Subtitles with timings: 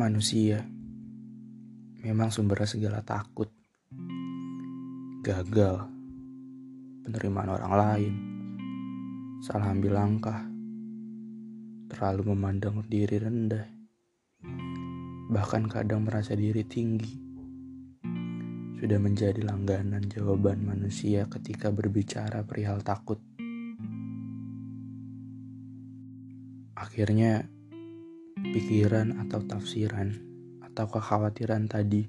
[0.00, 0.64] Manusia
[2.00, 3.52] memang sumber segala takut,
[5.20, 5.76] gagal,
[7.04, 8.14] penerimaan orang lain,
[9.44, 10.40] salah ambil langkah,
[11.92, 13.68] terlalu memandang diri rendah,
[15.28, 17.20] bahkan kadang merasa diri tinggi.
[18.80, 23.20] Sudah menjadi langganan jawaban manusia ketika berbicara perihal takut.
[26.72, 27.59] Akhirnya,
[28.38, 30.14] pikiran atau tafsiran
[30.62, 32.06] atau kekhawatiran tadi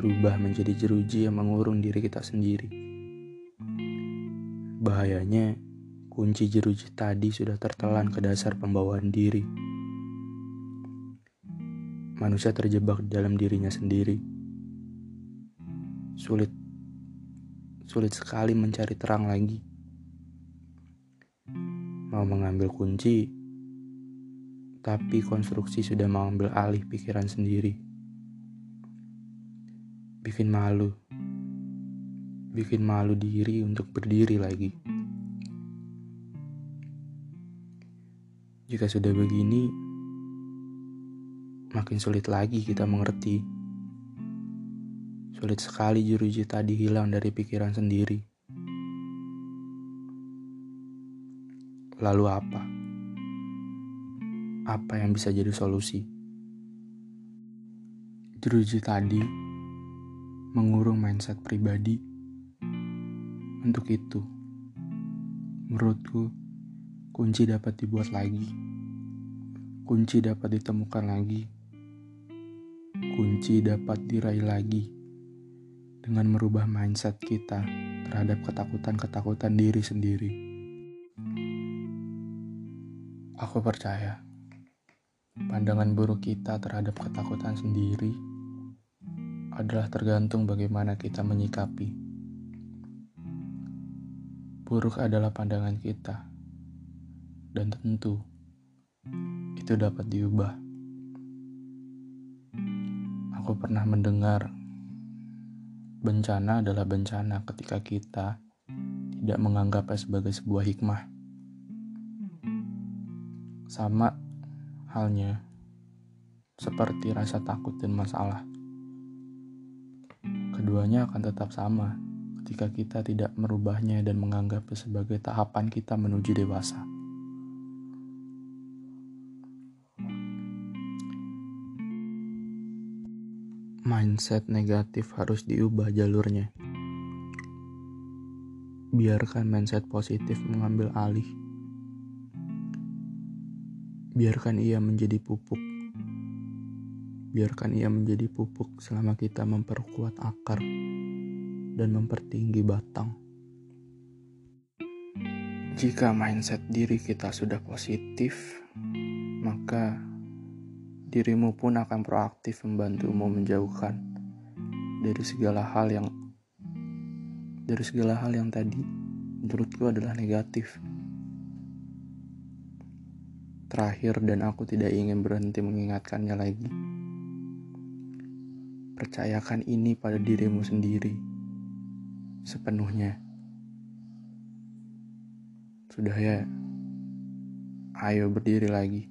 [0.00, 2.72] berubah menjadi jeruji yang mengurung diri kita sendiri.
[4.80, 5.60] Bahayanya,
[6.08, 9.44] kunci jeruji tadi sudah tertelan ke dasar pembawaan diri.
[12.16, 14.16] Manusia terjebak dalam dirinya sendiri.
[16.16, 16.48] Sulit,
[17.84, 19.60] sulit sekali mencari terang lagi.
[22.08, 23.39] Mau mengambil kunci,
[24.80, 27.76] tapi konstruksi sudah mengambil alih pikiran sendiri.
[30.24, 30.92] Bikin malu,
[32.56, 34.72] bikin malu diri untuk berdiri lagi.
[38.70, 39.68] Jika sudah begini,
[41.76, 43.42] makin sulit lagi kita mengerti.
[45.36, 48.20] Sulit sekali jeruji tadi hilang dari pikiran sendiri.
[52.00, 52.89] Lalu apa?
[54.68, 56.04] Apa yang bisa jadi solusi.
[58.40, 59.20] Jeruji tadi
[60.56, 62.00] mengurung mindset pribadi.
[63.60, 64.24] Untuk itu,
[65.68, 66.32] menurutku,
[67.12, 68.48] kunci dapat dibuat lagi.
[69.84, 71.44] Kunci dapat ditemukan lagi.
[72.96, 74.88] Kunci dapat diraih lagi
[76.00, 77.60] dengan merubah mindset kita
[78.08, 80.32] terhadap ketakutan-ketakutan diri sendiri.
[83.36, 84.29] Aku percaya
[85.48, 88.12] Pandangan buruk kita terhadap ketakutan sendiri
[89.56, 91.88] adalah tergantung bagaimana kita menyikapi.
[94.68, 96.28] Buruk adalah pandangan kita,
[97.56, 98.20] dan tentu
[99.56, 100.52] itu dapat diubah.
[103.40, 104.52] Aku pernah mendengar
[106.00, 108.26] bencana adalah bencana ketika kita
[109.20, 111.00] tidak menganggapnya sebagai sebuah hikmah.
[113.66, 114.29] Sama
[114.90, 115.38] halnya
[116.60, 118.44] seperti rasa takut dan masalah.
[120.52, 121.96] Keduanya akan tetap sama
[122.42, 126.84] ketika kita tidak merubahnya dan menganggapnya sebagai tahapan kita menuju dewasa.
[133.86, 136.52] Mindset negatif harus diubah jalurnya.
[138.90, 141.49] Biarkan mindset positif mengambil alih
[144.10, 145.62] Biarkan ia menjadi pupuk.
[147.30, 150.58] Biarkan ia menjadi pupuk selama kita memperkuat akar
[151.78, 153.14] dan mempertinggi batang.
[155.78, 158.58] Jika mindset diri kita sudah positif,
[159.46, 159.94] maka
[161.06, 163.94] dirimu pun akan proaktif membantumu menjauhkan
[165.06, 166.10] dari segala hal yang
[167.62, 168.74] dari segala hal yang tadi
[169.46, 170.82] menurutku adalah negatif
[173.70, 176.68] terakhir dan aku tidak ingin berhenti mengingatkannya lagi.
[178.98, 181.14] Percayakan ini pada dirimu sendiri
[182.42, 183.16] sepenuhnya.
[185.90, 186.42] Sudah ya,
[188.02, 189.09] ayo berdiri lagi.